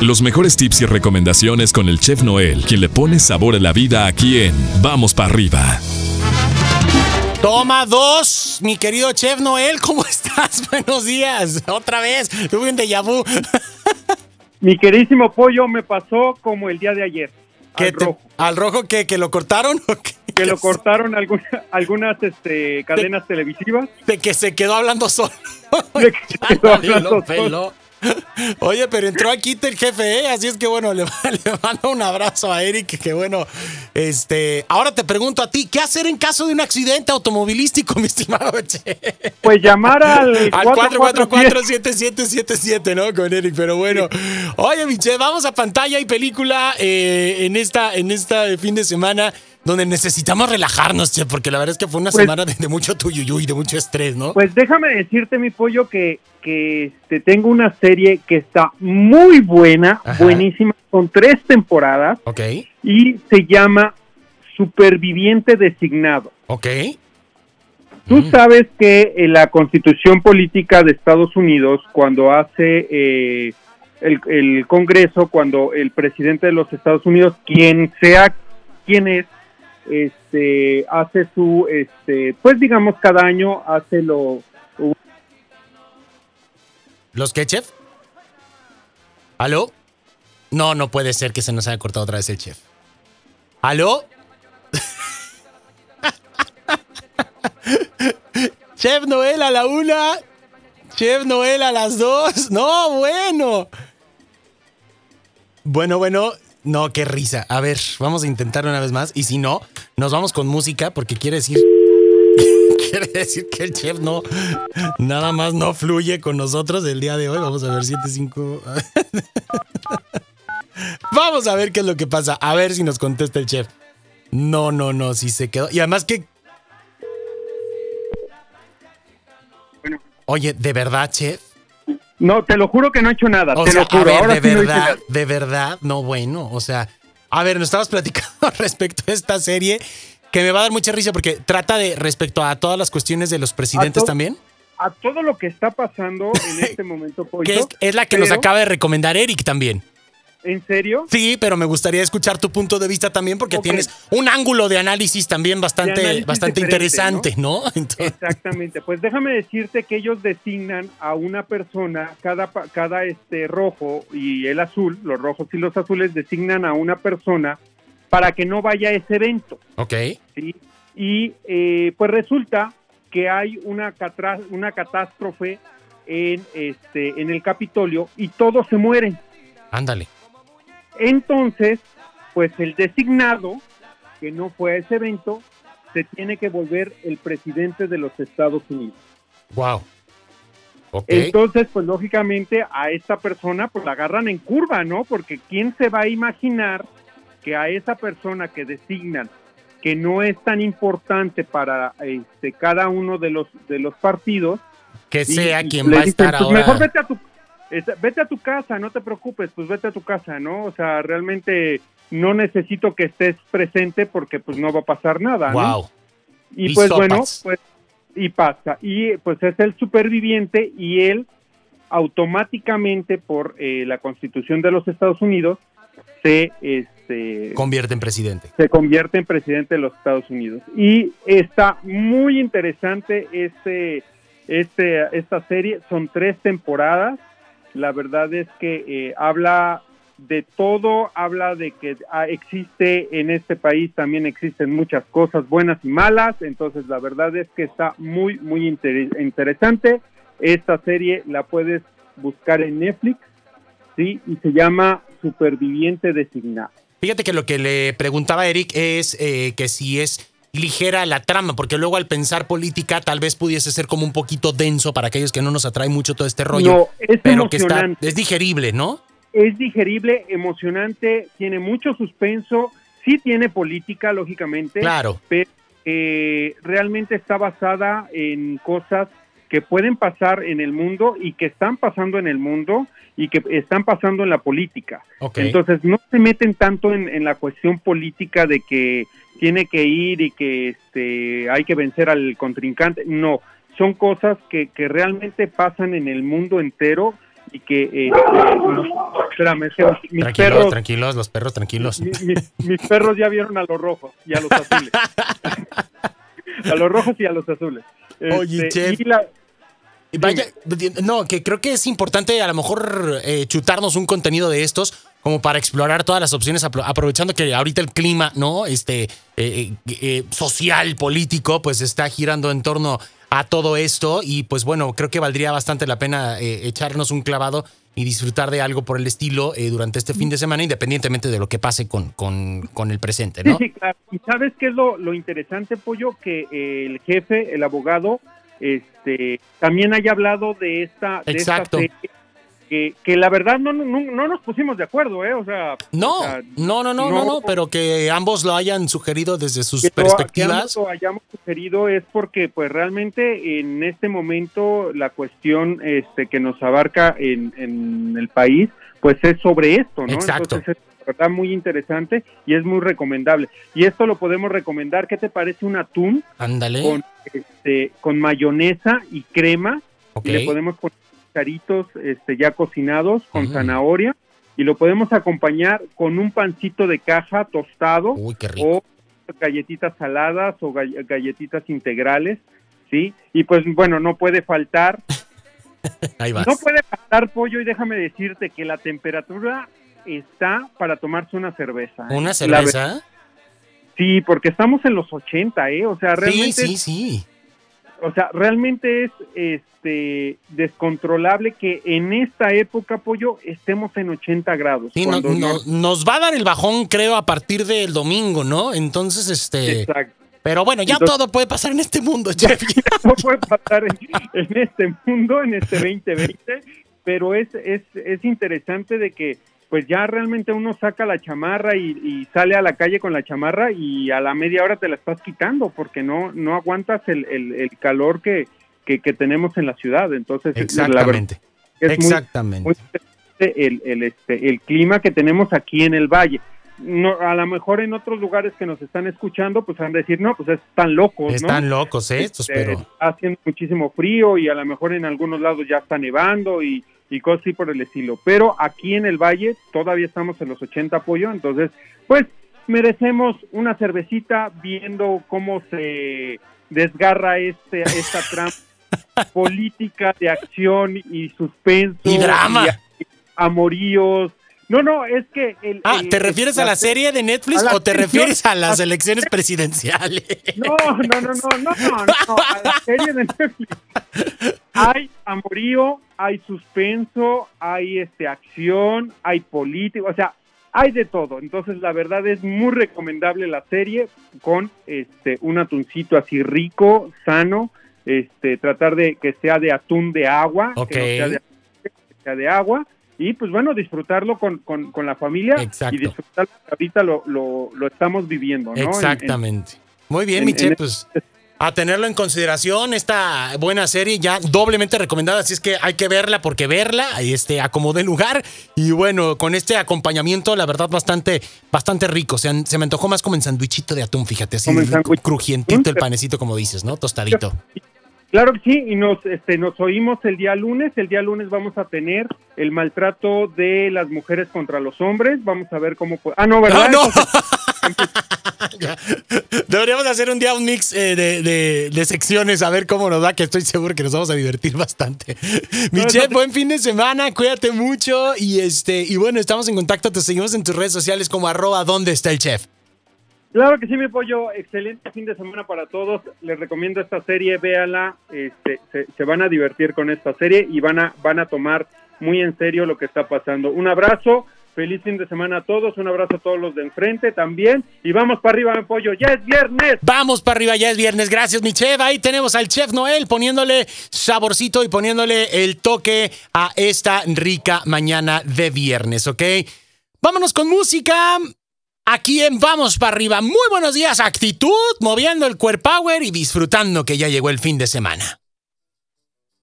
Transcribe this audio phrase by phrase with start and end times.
[0.00, 3.72] Los mejores tips y recomendaciones con el chef Noel, quien le pone sabor a la
[3.72, 5.80] vida aquí en Vamos para arriba.
[7.42, 10.62] Toma dos, mi querido chef Noel, ¿cómo estás?
[10.70, 13.24] Buenos días, otra vez, tuve un déjà vu.
[14.60, 17.30] Mi queridísimo pollo me pasó como el día de ayer.
[17.76, 18.18] ¿Qué al te- rojo.
[18.38, 19.80] ¿Al rojo que, que lo cortaron?
[19.86, 20.14] ¿O qué?
[20.34, 23.88] Que lo cortaron alguna- algunas este, cadenas televisivas.
[24.06, 25.30] De que se quedó hablando solo.
[25.94, 27.74] De que se quedó hablando lo peló.
[28.60, 30.28] Oye, pero entró aquí el jefe, ¿eh?
[30.28, 31.04] así es que bueno, le,
[31.44, 33.46] le mando un abrazo a Eric, que bueno,
[33.94, 38.06] este, ahora te pregunto a ti, ¿qué hacer en caso de un accidente automovilístico, mi
[38.06, 38.98] estimado Che?
[39.40, 41.26] Pues llamar al, Al 447.
[41.26, 43.14] 444-7777, ¿no?
[43.14, 44.08] Con Eric, pero bueno.
[44.56, 49.32] Oye, Miche, vamos a pantalla y película eh, en esta en esta fin de semana
[49.66, 52.68] donde necesitamos relajarnos, Che, porque la verdad es que fue una Pues- semana de, de
[52.68, 54.32] mucho tuyuyuy y de mucho estrés, ¿no?
[54.32, 60.00] Pues déjame decirte, mi pollo, que, que este, tengo una serie que está muy buena,
[60.04, 60.22] Ajá.
[60.24, 62.40] buenísima, con tres temporadas ok,
[62.82, 63.92] y se llama
[64.56, 66.32] Superviviente Designado.
[66.46, 66.66] ok.
[68.08, 68.30] Tú Mm.
[68.30, 73.52] sabes que la constitución política de Estados Unidos, cuando hace eh,
[74.00, 78.32] el, el Congreso, cuando el presidente de los Estados Unidos, quien sea
[78.86, 79.26] quien es,
[79.90, 84.42] este, hace su, este, pues digamos, cada año hace lo,
[87.16, 87.70] ¿Los qué, chef?
[89.38, 89.72] ¿Aló?
[90.50, 92.58] No, no puede ser que se nos haya cortado otra vez el chef.
[93.62, 94.04] ¿Aló?
[98.76, 100.18] chef Noel a la una.
[100.94, 102.50] Chef Noel a las dos.
[102.50, 103.70] No, bueno.
[105.64, 106.32] Bueno, bueno.
[106.64, 107.46] No, qué risa.
[107.48, 109.12] A ver, vamos a intentar una vez más.
[109.14, 109.62] Y si no,
[109.98, 111.58] nos vamos con música porque quiere decir
[112.90, 114.22] Quiere decir que el chef no,
[114.98, 117.38] nada más no fluye con nosotros el día de hoy.
[117.38, 118.60] Vamos a ver, 7-5.
[121.12, 122.34] Vamos a ver qué es lo que pasa.
[122.34, 123.66] A ver si nos contesta el chef.
[124.30, 125.68] No, no, no, si se quedó.
[125.70, 126.24] Y además que.
[129.80, 129.98] Bueno.
[130.26, 131.40] Oye, ¿de verdad, chef?
[132.18, 134.02] No, te lo juro que no he hecho nada, O te sea, lo juro.
[134.02, 134.96] a ver, Ahora de sí no verdad, nada.
[135.08, 136.88] de verdad, no, bueno, o sea,
[137.30, 139.78] a ver, nos estabas platicando respecto a esta serie
[140.32, 143.30] que me va a dar mucha risa porque trata de respecto a todas las cuestiones
[143.30, 144.36] de los presidentes también,
[144.78, 148.18] A todo lo que está pasando en este momento, Pollo, que es, es la que
[148.18, 149.82] nos acaba de recomendar Eric también.
[150.46, 151.06] ¿En serio?
[151.10, 154.78] Sí, pero me gustaría escuchar tu punto de vista también porque tienes un ángulo de
[154.78, 157.62] análisis también bastante, análisis bastante interesante, ¿no?
[157.74, 158.80] Entonces- Exactamente.
[158.80, 164.60] Pues déjame decirte que ellos designan a una persona, cada, cada este rojo y el
[164.60, 167.58] azul, los rojos y los azules designan a una persona
[168.08, 169.58] para que no vaya a ese evento.
[169.74, 169.94] ok.
[170.34, 170.54] ¿sí?
[170.94, 172.72] Y eh, pues resulta
[173.10, 173.92] que hay una,
[174.50, 175.58] una catástrofe
[176.06, 179.18] en, este, en el Capitolio y todos se mueren.
[179.70, 180.06] Ándale.
[180.98, 181.80] Entonces,
[182.34, 183.60] pues el designado,
[184.20, 185.42] que no fue a ese evento,
[185.92, 188.96] se tiene que volver el presidente de los Estados Unidos.
[189.54, 189.82] Wow.
[191.06, 195.04] Entonces, pues lógicamente a esta persona pues la agarran en curva, ¿no?
[195.04, 196.86] Porque ¿quién se va a imaginar
[197.42, 199.28] que a esa persona que designan
[199.82, 204.58] que no es tan importante para este, cada uno de los de los partidos
[205.10, 206.58] que sea y quien va a estar "Pues ahora.
[206.58, 207.16] Mejor vete a tu
[208.00, 210.64] vete a tu casa, no te preocupes, pues vete a tu casa, ¿no?
[210.64, 215.52] O sea, realmente no necesito que estés presente porque pues no va a pasar nada,
[215.52, 215.60] ¿no?
[215.60, 215.84] Wow.
[216.54, 217.58] Y Y pues bueno, pues
[218.14, 218.78] y pasa.
[218.80, 221.26] Y pues es el superviviente y él
[221.88, 225.58] automáticamente por eh, la Constitución de los Estados Unidos
[226.22, 228.48] se este Convierte en presidente.
[228.56, 230.62] se convierte en presidente de los Estados Unidos.
[230.76, 234.02] Y está muy interesante este,
[234.48, 235.80] este, esta serie.
[235.88, 237.18] Son tres temporadas.
[237.76, 239.82] La verdad es que eh, habla
[240.18, 245.78] de todo, habla de que ah, existe en este país, también existen muchas cosas buenas
[245.84, 246.40] y malas.
[246.40, 250.00] Entonces, la verdad es que está muy, muy inter- interesante.
[250.40, 251.82] Esta serie la puedes
[252.16, 253.18] buscar en Netflix,
[253.94, 254.20] ¿sí?
[254.26, 256.70] Y se llama Superviviente Designado.
[257.00, 261.54] Fíjate que lo que le preguntaba Eric es eh, que si es ligera la trama,
[261.54, 265.32] porque luego al pensar política tal vez pudiese ser como un poquito denso para aquellos
[265.32, 268.72] que no nos atrae mucho todo este rollo, No, es pero que está, es digerible,
[268.72, 269.00] ¿no?
[269.32, 272.72] es digerible, emocionante, tiene mucho suspenso,
[273.04, 275.20] sí tiene política, lógicamente, Claro.
[275.28, 275.50] pero
[275.84, 279.08] eh, realmente está basada en cosas
[279.48, 283.42] que pueden pasar en el mundo y que están pasando en el mundo y que
[283.50, 285.04] están pasando en la política.
[285.36, 289.06] Entonces no se meten tanto en, en la cuestión política de que
[289.38, 293.04] tiene que ir y que este, hay que vencer al contrincante.
[293.06, 293.40] No,
[293.78, 297.14] son cosas que, que realmente pasan en el mundo entero
[297.52, 298.10] y que eh,
[299.30, 299.70] espérame,
[300.10, 302.00] mis perros, tranquilos, los perros tranquilos.
[302.00, 304.90] mis, perros ya vieron a los rojos y a los azules.
[306.64, 307.84] a los rojos y a los azules.
[308.20, 308.96] Oye, este,
[310.12, 310.44] Vaya,
[311.02, 314.94] no, que creo que es importante a lo mejor eh, chutarnos un contenido de estos
[315.20, 318.64] como para explorar todas las opciones, aprovechando que ahorita el clima, ¿no?
[318.64, 323.00] Este eh, eh, social, político, pues está girando en torno
[323.30, 327.64] a todo esto y pues bueno, creo que valdría bastante la pena echarnos un clavado
[327.96, 331.48] y disfrutar de algo por el estilo durante este fin de semana, independientemente de lo
[331.48, 333.58] que pase con, con, el presente, ¿no?
[333.58, 333.98] Sí, claro.
[334.12, 338.20] Y sabes qué es lo, lo interesante, Pollo, que el jefe, el abogado,
[338.60, 341.78] este, también haya hablado de esta, Exacto.
[342.68, 345.34] que, que, la verdad no, no, no, nos pusimos de acuerdo, ¿eh?
[345.34, 346.22] O sea, no,
[346.56, 350.74] no, no, no, no, pero que ambos lo hayan sugerido desde sus perspectivas.
[350.74, 356.40] que lo hayamos sugerido es porque, pues, realmente en este momento la cuestión este, que
[356.40, 358.68] nos abarca en, en el país,
[359.00, 360.12] pues es sobre esto, ¿no?
[360.12, 360.56] Exacto.
[360.56, 363.48] Entonces, verdad muy interesante y es muy recomendable.
[363.74, 365.06] Y esto lo podemos recomendar.
[365.06, 366.24] ¿Qué te parece un atún?
[366.38, 366.82] Ándale.
[366.82, 369.80] Con, este, con mayonesa y crema.
[370.24, 370.96] Y le podemos poner
[371.32, 374.16] caritos este, ya cocinados con zanahoria.
[374.56, 378.12] Y lo podemos acompañar con un pancito de caja tostado.
[378.12, 378.68] Uy, qué rico.
[378.68, 378.84] O
[379.38, 382.38] galletitas saladas o galletitas integrales.
[382.90, 383.14] ¿sí?
[383.32, 385.00] Y pues bueno, no puede faltar.
[386.18, 386.46] Ahí vas.
[386.46, 389.68] No puede faltar pollo y déjame decirte que la temperatura
[390.06, 392.06] está para tomarse una cerveza.
[392.10, 392.16] ¿eh?
[392.16, 393.02] ¿Una cerveza?
[393.96, 395.86] Sí, porque estamos en los 80, ¿eh?
[395.86, 396.52] O sea, realmente...
[396.52, 397.26] Sí, sí, sí.
[398.02, 404.92] O sea, realmente es este descontrolable que en esta época, Pollo, estemos en 80 grados.
[404.94, 408.74] Sí, nos va a dar el bajón, creo, a partir del domingo, ¿no?
[408.74, 409.82] Entonces, este...
[409.82, 410.14] Exacto.
[410.42, 412.62] Pero bueno, ya todo puede pasar en este mundo, Jeff.
[413.02, 413.98] todo puede pasar en,
[414.32, 416.60] en, este mundo, en este 2020,
[417.02, 419.38] pero es, es, es interesante de que
[419.68, 423.72] pues ya realmente uno saca la chamarra y, sale a la calle con la chamarra
[423.72, 427.70] y a la media hora te la estás quitando porque no, no aguantas el, el,
[427.78, 428.46] calor que,
[428.84, 430.12] que, tenemos en la ciudad.
[430.14, 431.40] Entonces, exactamente.
[431.80, 432.70] es exactamente.
[433.38, 436.40] el, el, este, el clima que tenemos aquí en el valle.
[436.78, 440.20] No, a lo mejor en otros lugares que nos están escuchando, pues van a decir,
[440.20, 441.32] no, pues están locos.
[441.32, 442.72] Están locos estos, este, pero.
[442.80, 446.84] Está haciendo muchísimo frío y a lo mejor en algunos lados ya está nevando y,
[447.10, 448.18] y cosas así por el estilo.
[448.24, 451.70] Pero aquí en el Valle todavía estamos en los 80 pollo, entonces
[452.06, 452.26] pues
[452.66, 462.00] merecemos una cervecita viendo cómo se desgarra este esta trampa política de acción y suspenso
[462.04, 462.66] y drama,
[463.36, 464.32] amoríos
[464.68, 465.56] no, no, es que...
[465.62, 469.24] El, ah, ¿te refieres a la, serie de Netflix o te refieres a las elecciones
[469.30, 470.24] presidenciales?
[470.56, 473.76] No, no, no, no, no, no, no, a la serie de Netflix.
[474.76, 480.34] Hay amorío, hay suspenso, hay este acción, hay político, o sea,
[480.72, 481.38] hay de todo.
[481.38, 484.08] Entonces, la verdad es muy recomendable la serie
[484.42, 487.70] con este un atuncito así rico, sano,
[488.04, 491.40] este tratar de que sea de atún de agua, que sea de,
[491.82, 491.90] que
[492.22, 492.86] sea de agua
[493.18, 498.28] y pues bueno, disfrutarlo con, con, la familia y disfrutarlo ahorita lo, lo, lo, estamos
[498.28, 498.82] viviendo, ¿no?
[498.82, 499.72] Exactamente.
[500.08, 501.08] Muy bien, Michelle, pues
[501.58, 506.08] a tenerlo en consideración, esta buena serie ya doblemente recomendada, así es que hay que
[506.08, 508.42] verla porque verla, este, acomode lugar
[508.74, 511.40] y bueno, con este acompañamiento, la verdad, bastante,
[511.72, 514.70] bastante rico, se, se me antojó más como en sandwichito de atún, fíjate, así
[515.22, 516.96] crujientito el panecito, como dices, ¿no?
[516.96, 517.52] Tostadito.
[518.30, 520.92] Claro que sí, y nos, este, nos oímos el día lunes.
[520.96, 525.42] El día lunes vamos a tener el maltrato de las mujeres contra los hombres.
[525.44, 526.18] Vamos a ver cómo.
[526.36, 526.90] Ah, no, ¿verdad?
[526.90, 527.00] no.
[529.68, 533.34] Deberíamos hacer un día un mix eh, de, de, secciones, a ver cómo nos da,
[533.34, 535.36] que estoy seguro que nos vamos a divertir bastante.
[535.92, 540.20] Michelle, buen fin de semana, cuídate mucho y este y bueno, estamos en contacto, te
[540.20, 542.66] seguimos en tus redes sociales como arroba dónde está el chef.
[543.56, 544.52] Claro que sí, mi pollo.
[544.52, 546.20] Excelente fin de semana para todos.
[546.42, 548.16] Les recomiendo esta serie, véala.
[548.30, 551.86] Este, se, van a divertir con esta serie y van a, van a tomar
[552.20, 553.70] muy en serio lo que está pasando.
[553.70, 554.44] Un abrazo.
[554.76, 557.82] Feliz fin de semana a todos, un abrazo a todos los de enfrente también.
[558.04, 559.96] Y vamos para arriba, mi pollo, ya es viernes.
[560.02, 561.30] Vamos para arriba, ya es viernes.
[561.30, 561.98] Gracias, mi chef.
[561.98, 568.42] Ahí tenemos al chef Noel poniéndole saborcito y poniéndole el toque a esta rica mañana
[568.44, 569.42] de viernes, ¿ok?
[570.20, 571.38] Vámonos con música.
[572.04, 573.40] Aquí en Vamos para arriba.
[573.40, 577.78] Muy buenos días, actitud, moviendo el core power y disfrutando que ya llegó el fin
[577.78, 578.40] de semana.